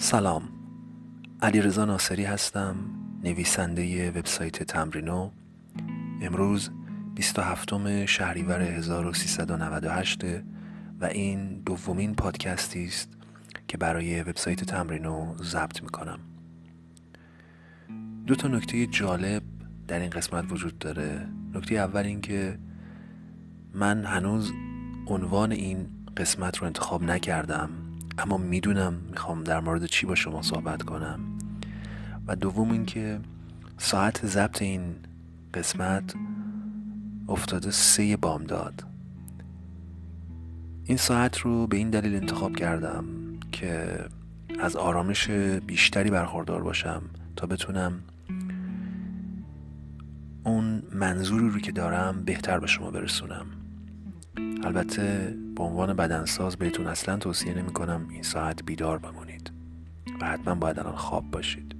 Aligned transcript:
سلام. 0.00 0.42
علیرضا 1.42 1.84
ناصری 1.84 2.24
هستم 2.24 2.76
نویسنده 3.24 4.10
وبسایت 4.10 4.62
تمرینو. 4.62 5.30
امروز 6.22 6.70
27 7.14 8.06
شهریور 8.06 8.62
1398 8.62 10.24
و 11.00 11.04
این 11.04 11.60
دومین 11.60 12.14
پادکستی 12.14 12.84
است 12.84 13.08
که 13.68 13.78
برای 13.78 14.22
وبسایت 14.22 14.64
تمرینو 14.64 15.34
ضبط 15.42 15.82
می‌کنم. 15.82 16.18
دو 18.26 18.34
تا 18.34 18.48
نکته 18.48 18.86
جالب 18.86 19.42
در 19.88 20.00
این 20.00 20.10
قسمت 20.10 20.52
وجود 20.52 20.78
داره. 20.78 21.28
نکته 21.54 21.74
اول 21.74 22.02
این 22.02 22.20
که 22.20 22.58
من 23.74 24.04
هنوز 24.04 24.52
عنوان 25.06 25.52
این 25.52 25.86
قسمت 26.16 26.58
رو 26.58 26.66
انتخاب 26.66 27.02
نکردم. 27.02 27.87
اما 28.18 28.36
می‌دونم 28.36 28.94
می‌خوام 29.10 29.44
در 29.44 29.60
مورد 29.60 29.86
چی 29.86 30.06
با 30.06 30.14
شما 30.14 30.42
صحبت 30.42 30.82
کنم. 30.82 31.20
و 32.26 32.36
دوم 32.36 32.70
اینکه 32.70 33.20
ساعت 33.78 34.26
ضبط 34.26 34.62
این 34.62 34.94
قسمت 35.54 36.14
افتاده 37.28 37.70
سه 37.70 38.16
بامداد. 38.16 38.84
این 40.84 40.96
ساعت 40.96 41.38
رو 41.38 41.66
به 41.66 41.76
این 41.76 41.90
دلیل 41.90 42.14
انتخاب 42.14 42.56
کردم 42.56 43.04
که 43.52 43.98
از 44.58 44.76
آرامش 44.76 45.30
بیشتری 45.66 46.10
برخوردار 46.10 46.62
باشم 46.62 47.02
تا 47.36 47.46
بتونم 47.46 47.92
اون 50.44 50.82
منظوری 50.92 51.48
رو 51.48 51.60
که 51.60 51.72
دارم 51.72 52.24
بهتر 52.24 52.58
به 52.58 52.66
شما 52.66 52.90
برسونم. 52.90 53.46
البته 54.64 55.34
به 55.58 55.64
عنوان 55.64 55.92
بدنساز 55.92 56.56
بهتون 56.56 56.86
اصلا 56.86 57.16
توصیه 57.16 57.54
نمی 57.54 57.72
کنم 57.72 58.06
این 58.10 58.22
ساعت 58.22 58.64
بیدار 58.64 58.98
بمونید 58.98 59.50
و 60.20 60.26
حتما 60.26 60.54
باید 60.54 60.78
الان 60.78 60.96
خواب 60.96 61.30
باشید. 61.30 61.74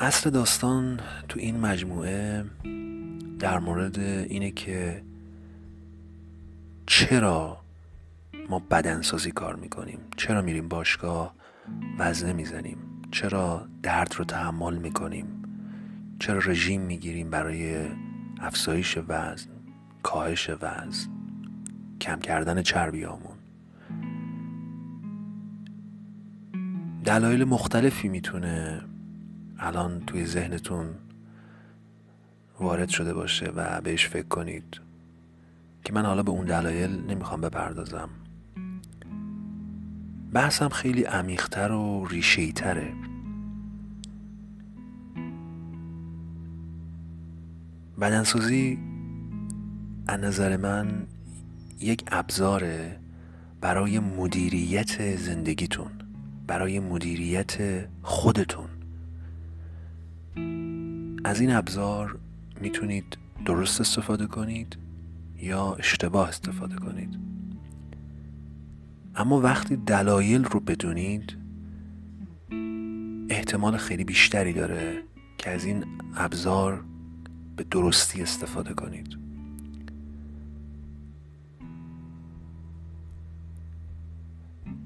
اصل 0.00 0.30
داستان 0.30 1.00
تو 1.28 1.40
این 1.40 1.60
مجموعه 1.60 2.44
در 3.38 3.58
مورد 3.58 3.98
اینه 3.98 4.50
که 4.50 5.02
چرا 6.86 7.58
ما 8.50 8.58
بدنسازی 8.70 9.30
کار 9.30 9.56
می‌کنیم؟ 9.56 9.98
چرا 10.16 10.42
میریم 10.42 10.68
باشگاه 10.68 11.34
وزنه 11.98 12.32
می‌زنیم؟ 12.32 12.78
چرا 13.10 13.68
درد 13.82 14.14
رو 14.18 14.24
تحمل 14.24 14.76
می‌کنیم؟ 14.76 15.26
چرا 16.18 16.38
رژیم 16.38 16.80
می‌گیریم 16.80 17.30
برای 17.30 17.88
افزایش 18.40 18.98
وزن 19.08 19.50
کاهش 20.02 20.50
وزن 20.50 21.10
کم 22.00 22.18
کردن 22.20 22.62
چربیامون 22.62 23.36
دلایل 27.04 27.44
مختلفی 27.44 28.08
می‌تونه 28.08 28.82
الان 29.58 30.00
توی 30.06 30.26
ذهنتون 30.26 30.86
وارد 32.60 32.88
شده 32.88 33.14
باشه 33.14 33.52
و 33.56 33.80
بهش 33.80 34.08
فکر 34.08 34.28
کنید 34.28 34.80
که 35.84 35.92
من 35.92 36.06
حالا 36.06 36.22
به 36.22 36.30
اون 36.30 36.44
دلایل 36.44 36.90
نمی‌خوام 37.08 37.40
بپردازم. 37.40 38.08
بحثم 40.32 40.68
خیلی 40.68 41.02
عمیقتر 41.02 41.72
و 41.72 42.06
ریشهی 42.06 42.52
بدنسازی 48.00 48.78
از 50.06 50.20
نظر 50.20 50.56
من 50.56 51.06
یک 51.80 52.04
ابزاره 52.06 53.00
برای 53.60 53.98
مدیریت 53.98 55.16
زندگیتون 55.16 55.90
برای 56.46 56.80
مدیریت 56.80 57.56
خودتون. 58.02 58.68
از 61.24 61.40
این 61.40 61.52
ابزار 61.52 62.18
می‌تونید 62.60 63.18
درست 63.44 63.80
استفاده 63.80 64.26
کنید 64.26 64.76
یا 65.38 65.74
اشتباه 65.74 66.28
استفاده 66.28 66.76
کنید. 66.76 67.18
اما 69.14 69.40
وقتی 69.40 69.76
دلایل 69.76 70.44
رو 70.44 70.60
بدونید 70.60 71.36
احتمال 73.30 73.76
خیلی 73.76 74.04
بیشتری 74.04 74.52
داره 74.52 75.02
که 75.38 75.50
از 75.50 75.64
این 75.64 75.84
ابزار 76.16 76.84
به 77.56 77.64
درستی 77.64 78.22
استفاده 78.22 78.74
کنید. 78.74 79.18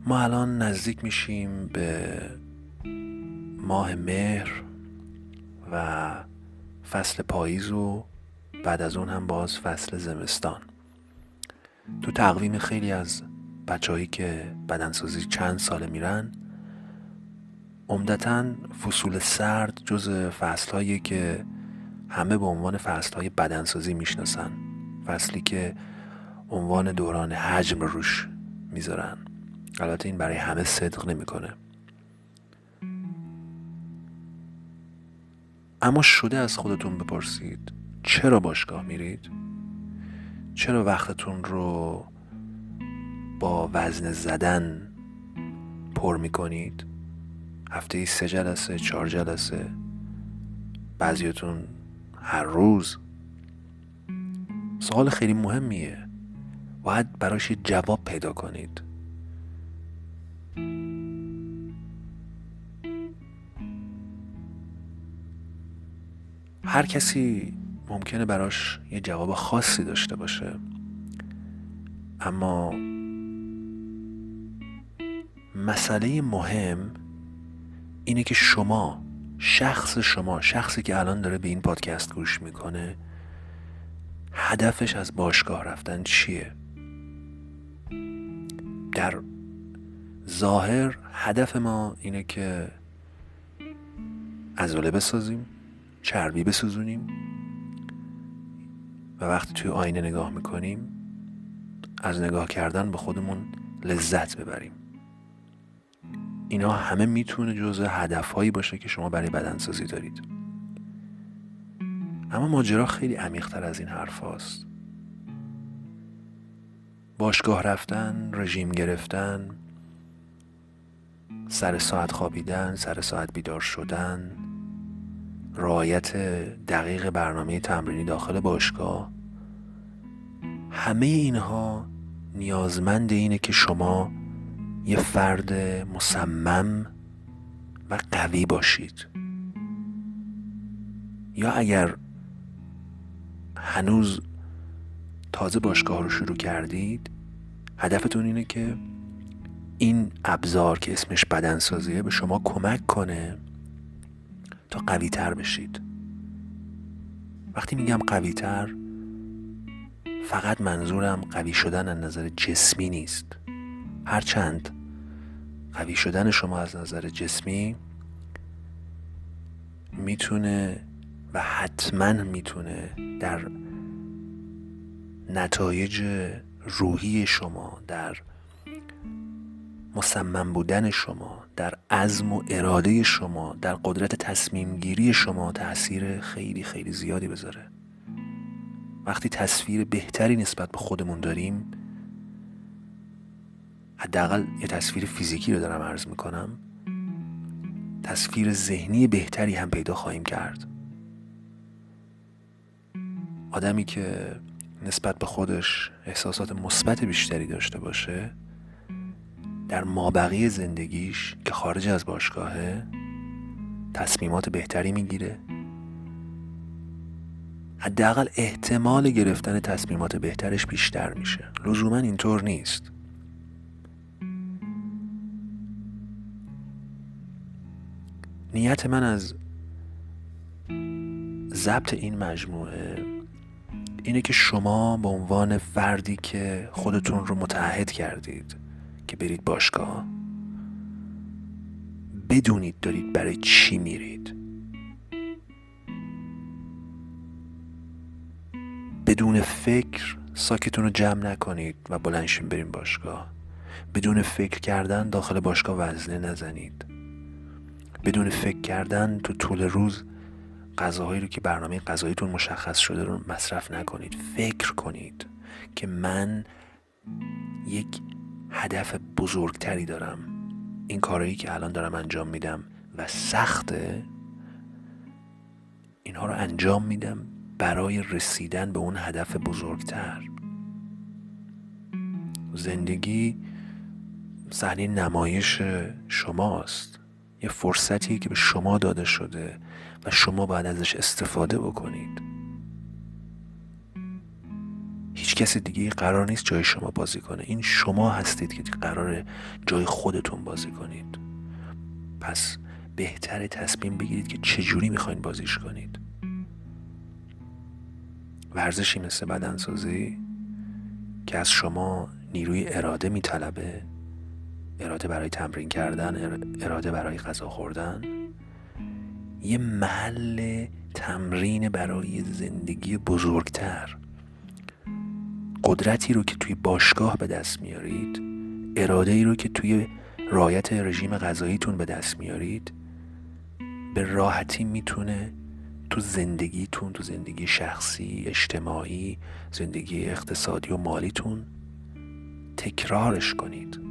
ما 0.06 0.20
الان 0.20 0.62
نزدیک 0.62 1.04
میشیم 1.04 1.66
به 1.66 2.20
ماه 3.58 3.94
مهر 3.94 4.62
و 5.72 6.14
فصل 6.90 7.22
پاییز 7.22 7.70
و 7.70 8.04
بعد 8.64 8.82
از 8.82 8.96
اون 8.96 9.08
هم 9.08 9.26
باز 9.26 9.58
فصل 9.58 9.98
زمستان. 9.98 10.60
تو 12.02 12.12
تقویم 12.12 12.58
خیلی 12.58 12.92
از 12.92 13.22
بچههایی 13.68 14.06
که 14.06 14.56
بدنسازی 14.68 15.24
چند 15.24 15.58
ساله 15.58 15.86
میرن 15.86 16.32
عمدتا 17.88 18.44
فصول 18.84 19.18
سرد 19.18 19.80
جز 19.84 20.10
فصلهایی 20.10 21.00
که 21.00 21.44
همه 22.10 22.38
به 22.38 22.46
عنوان 22.46 22.76
فصلهای 22.76 23.28
بدنسازی 23.28 23.94
می‌شناسن 23.94 24.50
فصلی 25.06 25.40
که 25.40 25.74
عنوان 26.50 26.92
دوران 26.92 27.32
حجم 27.32 27.80
روش 27.80 28.28
می‌ذارن 28.72 29.18
البته 29.80 30.08
این 30.08 30.18
برای 30.18 30.36
همه 30.36 30.64
صدق 30.64 31.08
نمی‌کنه 31.08 31.52
اما 35.82 36.02
شده 36.02 36.38
از 36.38 36.56
خودتون 36.56 36.98
بپرسید 36.98 37.72
چرا 38.02 38.40
باشگاه 38.40 38.82
میرید؟ 38.82 39.30
چرا 40.54 40.84
وقتتون 40.84 41.44
رو 41.44 42.04
با 43.40 43.70
وزن 43.72 44.12
زدن 44.12 44.92
پر 45.94 46.16
می‌کنید؟ 46.16 46.84
هفته 47.70 47.98
ای 47.98 48.06
سه 48.06 48.28
جلسه 48.28 48.78
چهار 48.78 49.08
جلسه 49.08 49.70
بعضیتون 50.98 51.64
هر 52.22 52.42
روز. 52.42 52.98
سوال 54.78 55.08
خیلی 55.08 55.32
مهمیه. 55.32 56.08
باید 56.82 57.18
براش 57.18 57.52
جواب 57.52 58.00
پیدا 58.04 58.32
کنید. 58.32 58.82
هر 66.64 66.86
کسی 66.86 67.54
ممکنه 67.88 68.24
براش 68.24 68.80
یه 68.90 69.00
جواب 69.00 69.34
خاصی 69.34 69.84
داشته 69.84 70.16
باشه. 70.16 70.54
اما 72.20 72.72
مسئله 75.54 76.22
مهم 76.22 76.90
اینه 78.04 78.22
که 78.22 78.34
شما 78.34 79.02
شخص 79.42 79.98
شما 79.98 80.40
شخصی 80.40 80.82
که 80.82 80.98
الان 80.98 81.20
داره 81.20 81.38
به 81.38 81.48
این 81.48 81.60
پادکست 81.60 82.14
گوش 82.14 82.42
می‌کنه 82.42 82.96
هدفش 84.32 84.96
از 84.96 85.16
باشگاه 85.16 85.64
رفتن 85.64 86.02
چیه؟ 86.02 86.52
در 88.92 89.20
ظاهر 90.28 90.98
هدف 91.12 91.56
ما 91.56 91.96
اینه 92.00 92.22
که 92.22 92.70
عضله 94.58 94.90
بسازیم 94.90 95.46
چربی 96.02 96.44
بسوزونیم 96.44 97.06
و 99.20 99.24
وقتی 99.24 99.54
توی 99.54 99.70
آینه 99.70 100.00
نگاه 100.00 100.30
می‌کنیم 100.30 100.88
از 102.02 102.20
نگاه 102.20 102.48
کردن 102.48 102.90
به 102.90 102.96
خودمون 102.96 103.38
لذت 103.84 104.36
ببریم. 104.36 104.79
اینا 106.50 106.70
همه 106.70 107.06
می‌تونه 107.06 107.54
جزء 107.54 107.86
هدفهایی 107.88 108.50
باشه 108.50 108.78
که 108.78 108.88
شما 108.88 109.08
برای 109.08 109.30
بدنسازی 109.30 109.84
دارید 109.84 110.22
اما 112.30 112.48
ماجرا 112.48 112.86
خیلی 112.86 113.14
عمیقتر 113.14 113.64
از 113.64 113.78
این 113.80 113.88
حرف 113.88 114.18
هاست. 114.18 114.66
باشگاه 117.18 117.62
رفتن، 117.62 118.30
رژیم 118.32 118.72
گرفتن، 118.72 119.48
سر 121.48 121.78
ساعت 121.78 122.12
خوابیدن، 122.12 122.74
سر 122.74 123.00
ساعت 123.00 123.32
بیدار 123.32 123.60
شدن، 123.60 124.30
رعایت 125.54 126.16
دقیق 126.66 127.10
برنامه 127.10 127.60
تمرینی 127.60 128.04
داخل 128.04 128.40
باشگاه 128.40 129.10
همه 130.70 131.06
اینها 131.06 131.86
نیازمند 132.34 133.12
اینه 133.12 133.38
که 133.38 133.52
شما 133.52 134.12
یه 134.84 134.96
فرد 134.96 135.52
مصمم 135.94 136.86
و 137.90 137.98
قوی 138.12 138.46
باشید. 138.46 139.06
یا 141.34 141.50
اگر 141.50 141.96
هنوز 143.56 144.20
تازه 145.32 145.60
باشگاه 145.60 146.02
رو 146.02 146.08
شروع 146.08 146.36
کردید 146.36 147.10
هدفتون 147.78 148.24
اینه 148.24 148.44
که 148.44 148.76
این 149.78 150.12
ابزار 150.24 150.78
که 150.78 150.92
اسمش 150.92 151.24
بدنسازیه 151.24 152.02
به 152.02 152.10
شما 152.10 152.40
کمک 152.44 152.86
کنه 152.86 153.38
تا 154.70 154.80
قوی 154.86 155.08
تر 155.08 155.34
بشید. 155.34 155.80
وقتی 157.54 157.76
میگم 157.76 157.98
قوی 157.98 158.32
تر 158.32 158.74
فقط 160.24 160.60
منظورم 160.60 161.20
قوی 161.20 161.52
شدن 161.52 161.88
از 161.88 161.98
نظر 161.98 162.28
جسمی 162.28 162.90
نیست. 162.90 163.39
هرچند 164.04 164.70
قوی 165.72 165.96
شدن 165.96 166.30
شما 166.30 166.58
از 166.58 166.76
نظر 166.76 167.08
جسمی 167.08 167.76
می‌تونه 169.92 170.84
و 171.34 171.40
حتما 171.40 172.12
می‌تونه 172.12 172.90
در 173.20 173.40
نتایج 175.28 176.02
روحی 176.64 177.26
شما 177.26 177.80
در 177.86 178.16
مصمم 179.94 180.52
بودن 180.52 180.90
شما 180.90 181.44
در 181.56 181.74
عزم 181.90 182.32
و 182.32 182.42
اراده 182.48 183.02
شما 183.02 183.56
در 183.62 183.74
قدرت 183.74 184.14
تصمیم 184.14 184.76
گیری 184.76 185.12
شما 185.12 185.52
تاثیر 185.52 186.20
خیلی 186.20 186.62
خیلی 186.62 186.92
زیادی 186.92 187.28
بذاره. 187.28 187.70
وقتی 189.06 189.28
تصویر 189.28 189.84
بهتری 189.84 190.36
نسبت 190.36 190.70
به 190.70 190.78
خودمون 190.78 191.20
داریم 191.20 191.70
حداقل 194.02 194.44
یه 194.60 194.66
تصویر 194.66 195.04
فیزیکی 195.04 195.54
رو 195.54 195.60
دارم 195.60 195.82
عرض 195.82 196.06
می‌کنم. 196.06 196.58
تصویر 198.02 198.52
ذهنی 198.52 199.06
بهتری 199.06 199.54
هم 199.54 199.70
پیدا 199.70 199.94
خواهیم 199.94 200.24
کرد. 200.24 200.66
آدمی 203.50 203.84
که 203.84 204.36
نسبت 204.86 205.18
به 205.18 205.26
خودش 205.26 205.90
احساسات 206.06 206.52
مثبت 206.52 207.04
بیشتری 207.04 207.46
داشته 207.46 207.78
باشه 207.78 208.30
در 209.68 209.84
مابقی 209.84 210.48
زندگیش 210.48 211.36
که 211.44 211.52
خارج 211.52 211.88
از 211.88 212.04
باشگاهه 212.04 212.86
تصمیمات 213.94 214.48
بهتری 214.48 214.92
می‌گیره. 214.92 215.38
حداقل 217.78 218.26
احتمال 218.36 219.10
گرفتن 219.10 219.60
تصمیمات 219.60 220.16
بهترش 220.16 220.66
بیشتر 220.66 221.14
میشه. 221.14 221.44
لزوما 221.66 221.96
اینطور 221.96 222.42
نیست. 222.42 222.92
نیت 228.54 228.86
من 228.86 229.02
از 229.02 229.34
ضبط 231.54 231.94
این 231.94 232.18
مجموعه 232.18 233.04
اینه 234.02 234.22
که 234.22 234.32
شما 234.32 234.96
به 234.96 235.08
عنوان 235.08 235.58
فردی 235.58 236.16
که 236.22 236.68
خودتون 236.72 237.26
رو 237.26 237.34
متحد 237.34 237.90
کردید 237.90 238.56
که 239.08 239.16
برید 239.16 239.44
باشگاه 239.44 240.04
بدونید 242.30 242.74
دارید 242.82 243.12
برای 243.12 243.36
چی 243.36 243.78
میرید. 243.78 244.36
بدون 249.06 249.40
فکر 249.40 250.16
ساکتون 250.34 250.84
رو 250.84 250.90
جمع 250.90 251.30
نکنید 251.32 251.76
و 251.90 251.98
بلنشین 251.98 252.48
بریم 252.48 252.70
باشگاه. 252.70 253.30
بدون 253.94 254.22
فکر 254.22 254.60
کردن 254.60 255.10
داخل 255.10 255.40
باشگاه 255.40 255.76
وزنه 255.76 256.18
نزنید. 256.18 256.99
بدون 258.04 258.30
فکر 258.30 258.60
کردن 258.60 259.18
تو 259.18 259.32
طول 259.32 259.62
روز 259.62 260.04
غذاهایی 260.78 261.20
رو 261.20 261.26
که 261.26 261.40
برنامه 261.40 261.80
غذاییتون 261.80 262.30
مشخص 262.30 262.78
شده 262.78 263.04
رو 263.04 263.20
مصرف 263.28 263.70
نکنید. 263.70 264.16
فکر 264.36 264.72
کنید 264.72 265.26
که 265.76 265.86
من 265.86 266.44
یک 267.66 268.00
هدف 268.50 268.94
بزرگتری 269.16 269.84
دارم. 269.84 270.18
این 270.86 271.00
کارهایی 271.00 271.34
که 271.34 271.54
الان 271.54 271.72
دارم 271.72 271.94
انجام 271.94 272.28
میدم 272.28 272.64
و 272.96 273.06
سخته 273.06 274.04
اینها 276.02 276.26
رو 276.26 276.34
انجام 276.34 276.84
میدم 276.84 277.26
برای 277.58 278.02
رسیدن 278.02 278.72
به 278.72 278.78
اون 278.78 278.96
هدف 278.96 279.36
بزرگتر. 279.36 280.22
زندگی 282.54 283.36
صحنه 284.50 284.86
نمایش 284.86 285.62
شماست. 286.08 286.99
یه 287.42 287.48
فرصتی 287.48 288.18
که 288.18 288.28
به 288.28 288.34
شما 288.34 288.78
داده 288.78 289.04
شده 289.04 289.58
و 290.04 290.10
شما 290.10 290.46
باید 290.46 290.66
ازش 290.66 290.96
استفاده 290.96 291.58
بکنید. 291.58 292.22
هیچ 295.14 295.34
کس 295.34 295.56
دیگه 295.56 295.90
قرار 295.90 296.30
نیست 296.30 296.44
جای 296.44 296.64
شما 296.64 296.90
بازی 296.90 297.20
کنه. 297.20 297.42
این 297.46 297.62
شما 297.62 298.10
هستید 298.10 298.52
که 298.52 298.62
قرار 298.62 299.24
جای 299.66 299.84
خودتون 299.84 300.44
بازی 300.44 300.70
کنید. 300.70 301.18
پس 302.20 302.58
بهتر 302.96 303.46
تصمیم 303.46 303.96
بگیرید 303.96 304.28
که 304.28 304.38
چجوری 304.38 304.88
می‌خواین 304.88 305.20
بازیش 305.22 305.58
کنید. 305.58 305.98
ورزشی 308.54 309.00
مثل 309.00 309.26
بدنسازی 309.26 310.18
که 311.26 311.38
از 311.38 311.50
شما 311.50 312.08
نیروی 312.34 312.68
اراده 312.68 313.08
میطلبه. 313.08 313.82
اراده 314.80 315.08
برای 315.08 315.28
تمرین 315.28 315.68
کردن 315.68 316.40
اراده 316.62 316.90
برای 316.90 317.18
غذا 317.18 317.48
خوردن. 317.48 318.02
یه 319.42 319.58
محل 319.58 320.66
تمرین 320.94 321.68
برای 321.68 322.20
زندگی 322.20 322.96
بزرگتر. 322.96 323.96
قدرتی 325.64 326.12
رو 326.12 326.22
که 326.22 326.36
توی 326.36 326.54
باشگاه 326.54 327.16
به 327.16 327.26
دست 327.26 327.62
میارید 327.62 328.22
اراده 328.76 329.10
ای 329.10 329.24
رو 329.24 329.34
که 329.34 329.48
توی 329.48 329.86
رایت 330.30 330.72
رژیم 330.72 331.18
غذاییتون 331.18 331.76
به 331.76 331.84
دست 331.84 332.18
میارید 332.18 332.72
به 333.94 334.04
راحتی 334.04 334.64
می‌تونه 334.64 335.32
تو 335.90 336.00
زندگیتون 336.00 336.92
تو 336.92 337.02
زندگی 337.02 337.46
شخصی 337.46 338.24
اجتماعی 338.26 339.18
زندگی 339.52 340.04
اقتصادی 340.06 340.70
و 340.70 340.76
مالیتون 340.76 341.46
تکرارش 342.56 343.34
کنید. 343.34 343.89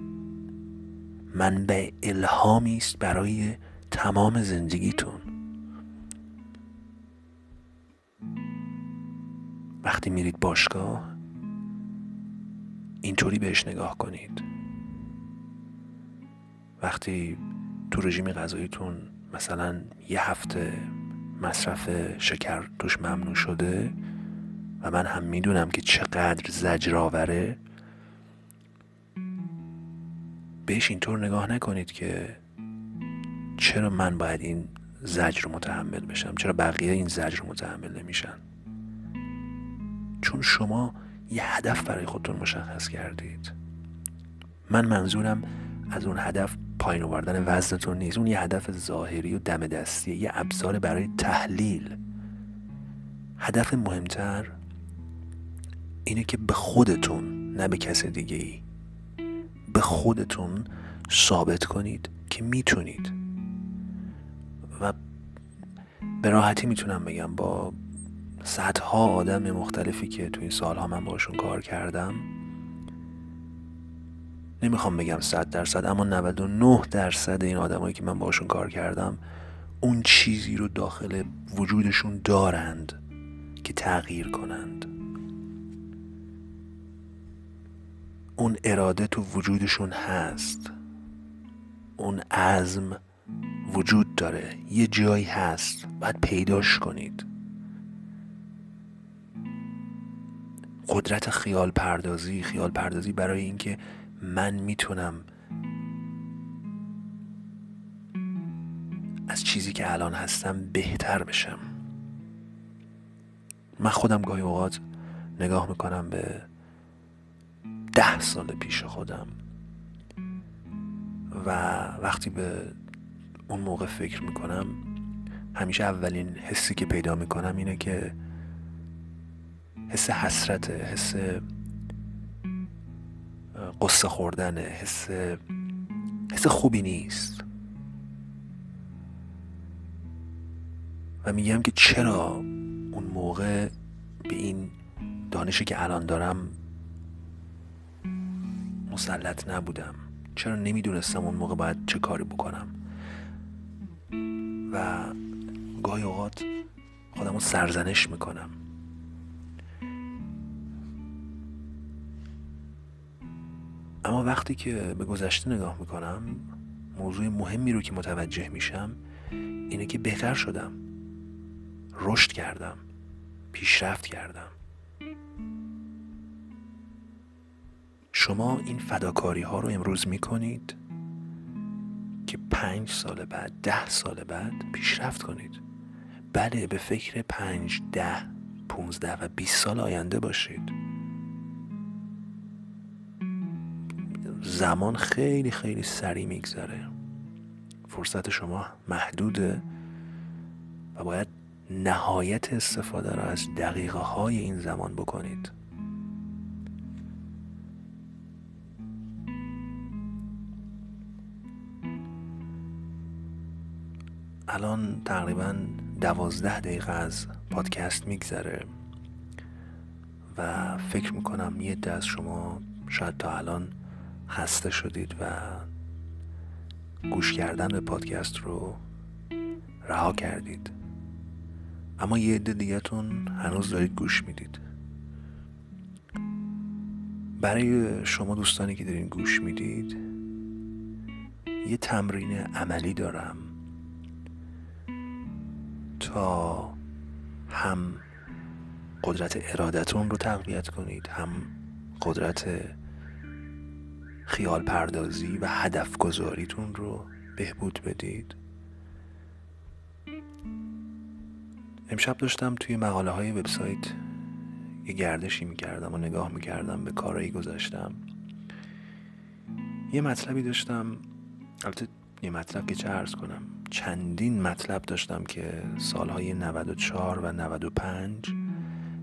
منبع 1.35 1.89
الهامی 2.03 2.77
است 2.77 2.97
برای 2.97 3.55
تمام 3.91 4.41
زندگیتون. 4.41 5.21
وقتی 9.83 10.09
میرید 10.09 10.39
باشگاه 10.39 11.09
اینطوری 13.01 13.39
بهش 13.39 13.67
نگاه 13.67 13.97
کنید. 13.97 14.43
وقتی 16.81 17.37
تو 17.91 18.01
رژیم 18.01 18.31
غذاییتون 18.31 18.97
مثلا 19.33 19.81
یه 20.09 20.29
هفته 20.29 20.73
مصرف 21.41 21.89
شکر 22.17 22.69
توش 22.79 23.01
ممنوع 23.01 23.35
شده 23.35 23.93
و 24.81 24.91
من 24.91 25.05
هم 25.05 25.23
می‌دونم 25.23 25.69
که 25.69 25.81
چقدر 25.81 26.51
زجرآوره 26.51 27.57
بهش 30.69 30.91
اینطور 30.91 31.25
نگاه 31.25 31.51
نکنید 31.51 31.91
که 31.91 32.35
چرا 33.57 33.89
من 33.89 34.17
باید 34.17 34.41
این 34.41 34.67
زجر 35.01 35.41
رو 35.41 35.51
متحمل 35.51 35.99
بشم؟ 35.99 36.35
چرا 36.35 36.53
بقیه 36.53 36.91
این 36.91 37.07
زجر 37.07 37.37
رو 37.37 37.49
متحمل 37.49 37.99
نمیشن؟ 37.99 38.33
چون 40.21 40.41
شما 40.41 40.93
یه 41.31 41.57
هدف 41.57 41.83
برای 41.83 42.05
خودتون 42.05 42.35
مشخص 42.35 42.87
کردید. 42.87 43.51
من 44.69 44.85
منظورم 44.85 45.43
از 45.91 46.05
اون 46.05 46.17
هدف 46.19 46.57
پایین 46.79 47.03
آوردن 47.03 47.43
وزنتون 47.47 47.97
نیست. 47.97 48.17
اون 48.17 48.27
یه 48.27 48.39
هدف 48.39 48.71
ظاهری 48.71 49.35
و 49.35 49.39
دم 49.39 49.67
دستیه 49.67 50.15
یه 50.15 50.31
ابزار 50.33 50.79
برای 50.79 51.09
تحلیل. 51.17 51.97
هدف 53.37 53.73
مهمتر 53.73 54.51
اینه 56.03 56.23
که 56.23 56.37
به 56.37 56.53
خودتون 56.53 57.53
نه 57.53 57.67
به 57.67 57.77
کس 57.77 58.05
دیگه 58.05 58.37
ای 58.37 58.68
به 59.73 59.81
خودتون 59.81 60.63
ثابت 61.11 61.65
کنید 61.65 62.09
که 62.29 62.43
می‌تونید. 62.43 63.13
و 64.81 64.93
به 66.21 66.29
راحتی 66.29 66.67
می‌تونم 66.67 67.05
بگم 67.05 67.35
با 67.35 67.73
صدها 68.43 69.07
آدم 69.07 69.51
مختلفی 69.51 70.07
که 70.07 70.29
تو 70.29 70.41
این 70.41 70.49
سالها 70.49 70.87
من 70.87 71.05
باشون 71.05 71.35
کار 71.35 71.61
کردم 71.61 72.13
نمی‌خوام 74.63 74.97
بگم 74.97 75.19
صد 75.19 75.49
درصد 75.49 75.85
اما 75.85 76.03
99 76.03 76.81
درصد 76.91 77.43
این 77.43 77.57
آدمایی 77.57 77.93
که 77.93 78.03
من 78.03 78.19
باشون 78.19 78.47
کار 78.47 78.69
کردم 78.69 79.17
اون 79.81 80.01
چیزی 80.05 80.57
رو 80.57 80.67
داخل 80.67 81.23
وجودشون 81.55 82.21
دارند 82.23 82.93
که 83.63 83.73
تغییر 83.73 84.31
کنند. 84.31 84.98
اون 88.39 88.57
اراده 88.63 89.07
تو 89.07 89.21
وجودشون 89.21 89.91
هست. 89.91 90.71
اون 91.97 92.19
عزم 92.31 92.99
وجود 93.73 94.15
داره. 94.15 94.57
یه 94.71 94.87
جایی 94.87 95.23
هست. 95.23 95.87
باید 95.99 96.21
پیداش 96.21 96.79
کنید. 96.79 97.25
قدرت 100.87 101.29
خیال 101.29 101.71
پردازی. 101.71 102.43
خیال 102.43 102.71
پردازی 102.71 103.11
برای 103.11 103.41
اینکه 103.41 103.77
من 104.21 104.53
می‌تونم 104.53 105.13
از 109.27 109.43
چیزی 109.43 109.73
که 109.73 109.93
الان 109.93 110.13
هستم 110.13 110.71
بهتر 110.73 111.23
بشم. 111.23 111.59
من 113.79 113.89
خودم 113.89 114.21
گاهی 114.21 114.41
اوقات 114.41 114.79
نگاه 115.39 115.69
می‌کنم 115.69 116.09
به 116.09 116.48
ده 117.99 118.19
سال 118.19 118.45
پیش 118.47 118.83
خودم. 118.83 119.27
و 121.45 121.49
وقتی 122.01 122.29
به 122.29 122.71
اون 123.47 123.59
موقع 123.59 123.85
فکر 123.85 124.23
می‌کنم 124.23 124.65
همیشه 125.55 125.83
اولین 125.83 126.29
حسی 126.29 126.75
که 126.75 126.85
پیدا 126.85 127.15
می‌کنم 127.15 127.57
اینه 127.57 127.77
که 127.77 128.13
حس 129.89 130.09
حسرته 130.09 130.77
حس 130.77 131.15
قصه 133.81 134.07
خوردنه 134.07 134.61
حس 134.61 135.09
حس 136.31 136.47
خوبی 136.47 136.81
نیست. 136.81 137.43
و 141.25 141.33
میگم 141.33 141.61
که 141.61 141.71
چرا 141.75 142.35
اون 142.91 143.03
موقع 143.13 143.69
به 144.23 144.35
این 144.35 144.69
دانشی 145.31 145.65
که 145.65 145.83
الان 145.83 146.05
دارم 146.05 146.47
مسلط 148.91 149.49
نبودم. 149.49 149.95
چرا 150.35 150.55
نمی‌دونستم 150.55 151.19
اون 151.19 151.35
موقع 151.35 151.55
باید 151.55 151.77
چه 151.87 151.99
کاری 151.99 152.23
بکنم. 152.23 152.67
و 154.73 155.05
گاهی 155.83 156.03
اوقات 156.03 156.43
خودم 157.11 157.33
رو 157.33 157.39
سرزنش 157.39 158.09
می‌کنم. 158.09 158.49
اما 164.05 164.23
وقتی 164.23 164.55
که 164.55 164.95
به 164.97 165.05
گذشته 165.05 165.49
نگاه 165.49 165.79
می‌کنم 165.79 166.21
موضوع 166.97 167.27
مهمی 167.27 167.73
رو 167.73 167.81
که 167.81 167.93
متوجه 167.93 168.49
میشم 168.49 168.95
اینه 169.31 169.85
که 169.85 169.97
بهتر 169.97 170.33
شدم. 170.33 170.71
رشد 172.01 172.31
کردم. 172.31 172.77
پیشرفت 173.51 174.07
کردم. 174.07 174.47
شما 178.21 178.59
این 178.65 178.77
فداکاری 178.77 179.41
ها 179.41 179.59
رو 179.59 179.69
امروز 179.69 180.07
می‌کنید 180.07 180.75
که 182.27 182.37
پنج 182.51 182.89
سال 182.89 183.25
بعد 183.25 183.51
ده 183.63 183.89
سال 183.89 184.23
بعد 184.23 184.53
پیشرفت 184.73 185.23
کنید. 185.23 185.61
بله 186.33 186.67
به 186.67 186.77
فکر 186.77 187.21
پنج 187.21 187.81
ده 187.91 188.25
پونزده 188.69 189.13
و 189.13 189.27
بیست 189.35 189.55
سال 189.55 189.79
آینده 189.79 190.19
باشید. 190.19 190.71
زمان 194.41 194.95
خیلی 194.95 195.51
خیلی 195.51 195.83
سریع 195.83 196.25
میگذره. 196.25 196.87
فرصت 197.87 198.29
شما 198.29 198.65
محدوده 198.87 199.61
و 200.95 201.03
باید 201.03 201.27
نهایت 201.69 202.53
استفاده 202.53 203.11
را 203.11 203.23
از 203.23 203.47
دقیقه 203.57 203.99
های 203.99 204.37
این 204.37 204.59
زمان 204.59 204.95
بکنید. 204.95 205.58
الان 214.49 215.01
تقریبا 215.05 215.55
دوازده 216.01 216.59
دقیقه 216.59 216.91
از 216.91 217.27
پادکست 217.49 218.07
میگذره 218.07 218.65
و 220.37 220.77
فکر 220.77 221.13
می‌کنم 221.13 221.61
یه 221.61 221.77
از 221.83 222.05
شما 222.05 222.61
شاید 222.87 223.17
تا 223.17 223.37
الان 223.37 223.67
خسته 224.29 224.69
شدید 224.69 225.15
و 225.19 225.25
گوش 227.09 227.33
کردن 227.33 227.67
به 227.67 227.79
پادکست 227.79 228.37
رو 228.37 228.75
رها 229.87 230.13
کردید. 230.13 230.71
اما 231.99 232.17
یه 232.17 232.35
عده 232.35 232.53
دیگهتون 232.53 233.27
هنوز 233.27 233.69
دارید 233.69 233.95
گوش 233.95 234.23
می‌دید. 234.23 234.59
برای 237.41 238.05
شما 238.05 238.35
دوستانی 238.35 238.75
که 238.75 238.83
دارین 238.83 239.07
گوش 239.07 239.41
می‌دید 239.41 239.97
یه 241.69 241.77
تمرین 241.77 242.31
عملی 242.31 242.93
دارم. 242.93 243.48
هم 247.49 247.93
قدرت 249.03 249.37
ارادتون 249.41 250.09
رو 250.09 250.17
تقویت 250.17 250.69
کنید 250.69 251.07
هم 251.07 251.29
قدرت 252.01 252.49
خیال 254.25 254.63
پردازی 254.63 255.37
و 255.37 255.47
هدف 255.47 255.97
گذاریتون 255.97 256.75
رو 256.75 257.05
بهبود 257.37 257.81
بدید. 257.85 258.35
امشب 261.89 262.17
داشتم 262.17 262.55
توی 262.55 262.75
مقاله 262.75 263.11
های 263.11 263.31
وبسایت 263.31 263.93
یه 264.85 264.93
گردشی 264.93 265.45
می‌کردم 265.45 265.93
و 265.93 265.97
نگاه 265.97 266.31
می‌کردم 266.31 266.83
به 266.83 266.91
کارایی 266.91 267.31
گذاشتم. 267.31 267.95
یه 269.93 270.01
مطلبی 270.01 270.43
داشتم 270.43 270.97
البته 271.63 271.87
یه 272.21 272.29
مطلب 272.29 272.65
که 272.65 272.75
چه 272.75 272.89
ارز 272.89 273.15
کنم. 273.15 273.41
چندین 273.69 274.41
مطلب 274.41 274.81
داشتم 274.81 275.23
که 275.23 275.63
سالهای 275.77 276.33
94 276.33 277.19
و 277.19 277.31
95 277.31 278.33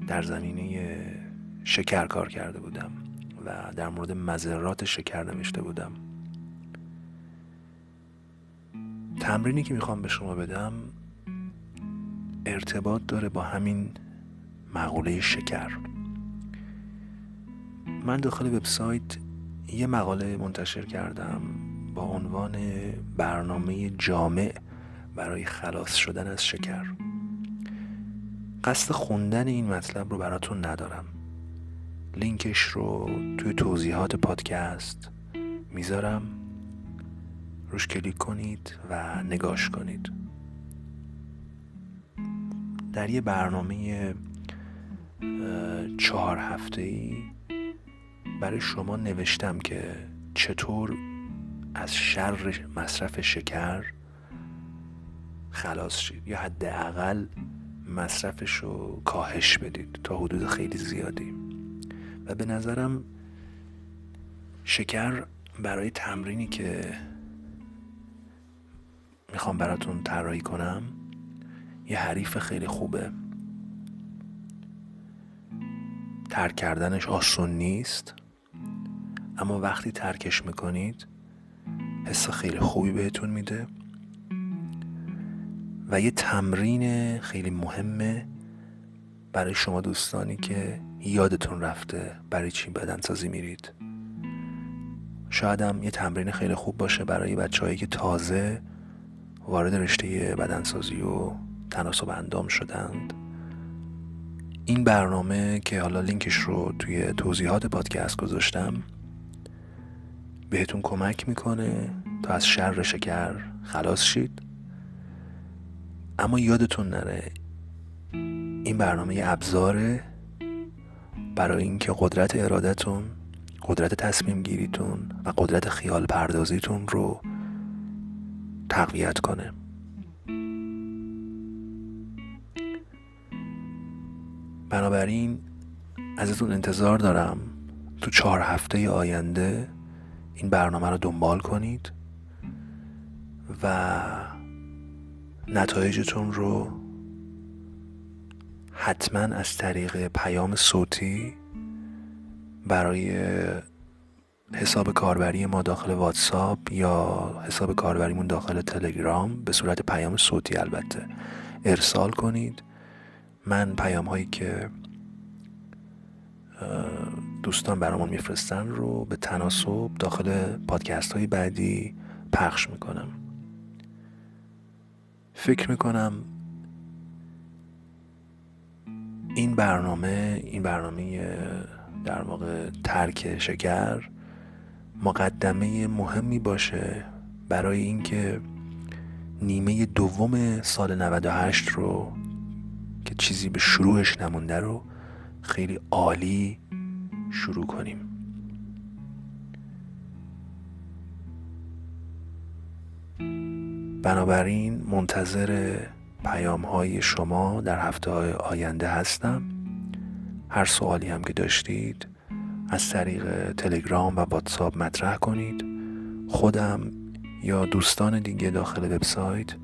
در 0.07 0.23
زمینه 0.23 0.97
شکر 1.65 2.07
کار 2.07 2.29
کرده 2.29 2.59
بودم 2.59 2.91
و 3.47 3.73
در 3.77 3.89
مورد 3.89 4.13
مذرات 4.13 4.85
شکر 4.85 5.23
نوشته 5.23 5.63
بودم. 5.63 5.93
تمرینی 9.21 9.63
که 9.63 9.75
می‌خوام 9.75 10.03
به 10.03 10.09
شما 10.09 10.35
بدم 10.35 10.73
ارتباط 12.47 13.03
داره 13.09 13.29
با 13.29 13.43
همین 13.43 13.91
مقوله 14.75 15.21
شکر. 15.21 15.71
من 18.05 18.17
داخل 18.17 18.55
وبسایت 18.55 19.19
یه 19.69 19.87
مقاله 19.87 20.37
منتشر 20.37 20.85
کردم. 20.85 21.66
با 21.97 22.03
عنوان 22.03 22.57
برنامه 23.17 23.91
جامع 23.91 24.55
برای 25.15 25.45
خلاص 25.45 25.95
شدن 25.95 26.27
از 26.27 26.45
شکر. 26.45 26.85
قصد 28.65 28.93
خوندن 28.93 29.47
این 29.47 29.67
مطلب 29.73 30.11
رو 30.11 30.19
براتون 30.19 30.65
ندارم. 30.65 31.05
لینکش 32.17 32.59
رو 32.63 33.11
توی 33.39 33.55
توضیحات 33.55 34.17
پادکست 34.17 35.11
می‌ذارم. 35.71 36.23
روش 37.71 37.87
کلیک 37.87 38.19
کنید 38.19 38.79
و 38.91 39.23
نگاش 39.23 39.71
کنید. 39.71 40.13
در 42.93 43.11
یه 43.11 43.21
برنامه 43.21 44.15
چهار 45.99 46.39
هفته 46.39 46.83
ای 46.83 47.15
برای 48.41 48.61
شما 48.61 48.97
نوشتم 48.97 49.59
که 49.59 49.95
چطور 50.35 50.97
از 51.77 51.95
شر 51.95 52.65
مصرف 52.77 53.21
شکر 53.21 53.85
خلاص 55.51 55.99
شید. 55.99 56.29
یا 56.29 56.39
حداقل 56.39 57.27
مصرفش 57.87 58.55
رو 58.55 59.03
کاهش 59.05 59.59
بدید 59.59 60.01
تا 60.05 60.17
حدود 60.17 60.47
خیلی 60.47 60.79
زیادی. 60.79 61.35
و 62.27 62.35
به 62.35 62.45
نظرم 62.45 63.05
شکر 64.65 65.27
برای 65.63 65.91
تمرینی 65.91 66.47
که 66.47 66.95
می‌خوام 69.33 69.59
براتون 69.59 70.03
طراحی 70.03 70.41
کنم 70.41 70.83
یه 71.87 71.99
حریف 71.99 72.39
خیلی 72.39 72.67
خوبه. 72.67 73.13
ترک 76.31 76.57
کردنش 76.57 77.09
آسون 77.09 77.51
نیست 77.51 78.15
اما 79.39 79.61
وقتی 79.61 79.93
ترکش 79.93 80.47
می‌کنید 80.47 81.07
حس 82.07 82.31
خیلی 82.31 82.59
خوبی 82.59 82.93
بهتون 82.93 83.31
میده. 83.31 83.67
و 85.89 86.01
یه 86.01 86.11
تمرین 86.11 87.19
خیلی 87.19 87.51
مهمه 87.51 88.27
برای 89.33 89.55
شما 89.55 89.81
دوستانی 89.81 90.37
که 90.37 90.81
یادتون 91.01 91.61
رفته 91.61 92.17
برای 92.31 92.51
چی 92.51 92.71
بدنسازی 92.71 93.29
میرید. 93.29 93.73
شاید 95.31 95.61
هم 95.61 95.83
یه 95.83 95.91
تمرین 95.91 96.31
خیلی 96.31 96.55
خوب 96.55 96.77
باشه 96.77 97.05
برای 97.05 97.37
بچههایی 97.37 97.77
که 97.77 97.87
تازه 97.87 98.63
وارد 99.49 99.75
رشته 99.75 100.35
بدنسازی 100.39 101.01
و 101.01 101.33
تناسب 101.71 102.09
اندام 102.09 102.49
شدند. 102.49 103.15
این 104.65 104.85
برنامه 104.85 105.61
که 105.61 105.81
حالا 105.81 106.01
لینکش 106.01 106.35
رو 106.35 106.75
توی 106.79 107.13
توضیحات 107.13 107.67
پادکست 107.67 108.17
گذاشتم 108.17 108.83
بهتون 110.51 110.81
کمک 110.83 111.29
می‌کنه 111.29 111.91
تا 112.23 112.35
از 112.35 112.47
شر 112.47 112.83
شکر 112.83 113.35
خلاص 113.63 114.03
شید؟ 114.03 114.43
اما 116.19 116.39
یادتون 116.41 116.89
نره 116.89 117.31
این 118.65 118.79
برنامه 118.79 119.23
ابزاره 119.25 120.05
برای 121.37 121.63
اینکه 121.63 121.95
قدرت 121.99 122.37
ارادتون 122.37 123.05
قدرت 123.63 123.95
تصمیم 123.95 124.43
گیریتون 124.43 124.99
و 125.25 125.33
قدرت 125.37 125.69
خیال 125.69 126.07
پردازیتون 126.07 126.89
رو 126.89 127.21
تقویت 128.69 129.19
کنه. 129.19 129.53
بنابراین 134.71 135.39
ازتون 136.19 136.53
انتظار 136.53 136.99
دارم 136.99 137.39
تو 138.01 138.11
چهار 138.11 138.41
هفته 138.41 138.91
آینده 138.91 139.69
این 140.37 140.51
برنامه 140.51 140.91
رو 140.91 140.99
دنبال 140.99 141.41
کنید 141.41 141.93
و 143.63 143.97
نتایجتون 145.49 146.33
رو 146.33 146.71
حتما 148.73 149.21
از 149.21 149.57
طریق 149.57 150.09
پیام 150.09 150.55
صوتی 150.55 151.35
برای 152.67 153.13
حساب 154.55 154.93
کاربری 154.93 155.47
ما 155.47 155.63
داخل 155.63 155.93
واتساپ 155.93 156.73
یا 156.73 157.35
حساب 157.47 157.75
کاربریمون 157.75 158.27
داخل 158.27 158.61
تلگرام 158.61 159.45
به 159.45 159.53
صورت 159.53 159.83
پیام 159.83 160.17
صوتی 160.17 160.57
البته 160.57 161.07
ارسال 161.65 162.11
کنید. 162.11 162.63
من 163.47 163.77
پیام 163.77 164.05
هایی 164.05 164.27
که 164.27 164.71
دوستان 167.43 167.81
برامون 167.81 168.09
میفرستن 168.09 168.69
رو 168.69 169.05
به 169.05 169.17
تناسب 169.17 169.91
داخل 169.99 170.57
پادکست 170.57 171.13
های 171.13 171.27
بعدی 171.27 171.95
پخش 172.33 172.71
می‌کنم. 172.71 173.09
فکر 175.35 175.71
می‌کنم 175.71 176.13
این 179.35 179.55
برنامه 179.55 180.43
این 180.45 180.63
برنامه 180.63 181.21
در 182.05 182.23
واقع 182.23 182.71
ترک 182.85 183.39
شکر 183.39 184.09
مقدمه 185.03 185.87
مهمی 185.87 186.39
باشه 186.39 187.05
برای 187.49 187.81
اینکه 187.81 188.41
نیمه 189.43 189.87
دوم 189.87 190.63
سال 190.63 191.03
98 191.03 191.69
رو 191.69 192.13
که 193.05 193.15
چیزی 193.15 193.49
به 193.49 193.59
شروعش 193.59 194.21
نمونده 194.21 194.61
رو 194.61 194.83
خیلی 195.47 195.81
عالی 195.91 196.59
شروع 197.31 197.67
کنیم. 197.67 198.07
بنابراین 204.03 204.83
منتظر 204.91 205.79
پیام 206.25 206.63
های 206.63 207.03
شما 207.03 207.61
در 207.61 207.79
هفته 207.79 208.11
های 208.11 208.33
آینده 208.33 208.89
هستم. 208.89 209.43
هر 210.49 210.65
سوالی 210.65 211.09
هم 211.09 211.23
که 211.23 211.33
داشتید 211.33 212.07
از 212.71 212.91
طریق 212.91 213.53
تلگرام 213.53 214.17
و 214.17 214.21
واتساپ 214.21 214.79
مطرح 214.79 215.17
کنید. 215.17 215.65
خودم 216.29 216.91
یا 217.43 217.65
دوستان 217.65 218.21
دیگه 218.21 218.51
داخل 218.51 218.93
وبسایت 218.93 219.55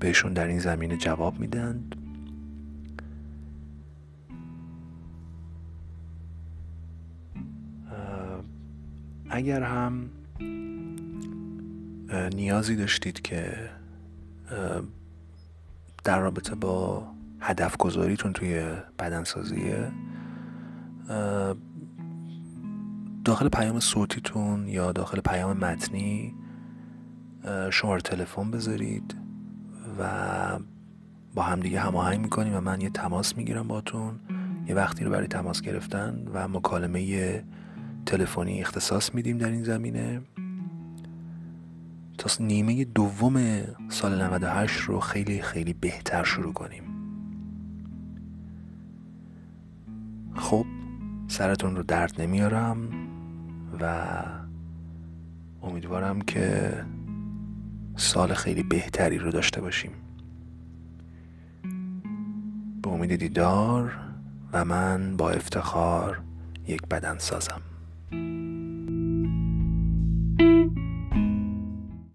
بهشون 0.00 0.32
در 0.32 0.46
این 0.46 0.58
زمینه 0.58 0.96
جواب 0.96 1.40
میدن. 1.40 1.84
اگر 9.42 9.62
هم 9.62 10.10
نیازی 12.34 12.76
داشتید 12.76 13.20
که 13.22 13.70
در 16.04 16.20
رابطه 16.20 16.54
با 16.54 17.06
هدف 17.40 17.76
گذاریتون 17.76 18.32
توی 18.32 18.76
بدنسازیه 18.98 19.92
داخل 23.24 23.48
پیام 23.48 23.80
صوتیتون 23.80 24.68
یا 24.68 24.92
داخل 24.92 25.20
پیام 25.20 25.56
متنی 25.56 26.34
شماره 27.70 28.00
تلفن 28.00 28.50
بذارید 28.50 29.16
و 29.98 30.08
با 31.34 31.42
همدیگه 31.42 31.80
هماهنگ 31.80 32.20
می‌کنیم 32.20 32.56
و 32.56 32.60
من 32.60 32.80
یه 32.80 32.90
تماس 32.90 33.36
می‌گیرم 33.36 33.68
باتون 33.68 34.20
یه 34.66 34.74
وقتی 34.74 35.04
رو 35.04 35.10
برای 35.10 35.26
تماس 35.26 35.60
گرفتن 35.60 36.28
و 36.32 36.48
مکالمه 36.48 37.44
تلفنی 38.06 38.60
اختصاص 38.60 39.14
میدیم 39.14 39.38
در 39.38 39.50
این 39.50 39.64
زمینه. 39.64 40.20
تا 42.18 42.44
نیمه 42.44 42.84
دوم 42.84 43.62
سال 43.88 44.22
98 44.22 44.80
رو 44.80 45.00
خیلی 45.00 45.42
خیلی 45.42 45.72
بهتر 45.72 46.24
شروع 46.24 46.52
کنیم. 46.52 46.82
خب 50.34 50.66
سرتون 51.28 51.76
رو 51.76 51.82
درد 51.82 52.20
نمیارم 52.20 52.88
و 53.80 54.04
امیدوارم 55.62 56.20
که 56.20 56.72
سال 57.96 58.34
خیلی 58.34 58.62
بهتری 58.62 59.18
رو 59.18 59.30
داشته 59.30 59.60
باشیم. 59.60 59.92
به 62.82 62.90
امید 62.90 63.16
دیدار 63.16 63.98
و 64.52 64.64
من 64.64 65.16
با 65.16 65.30
افتخار 65.30 66.22
یک 66.66 66.82
بدن 66.82 67.18
سازم. 67.18 67.60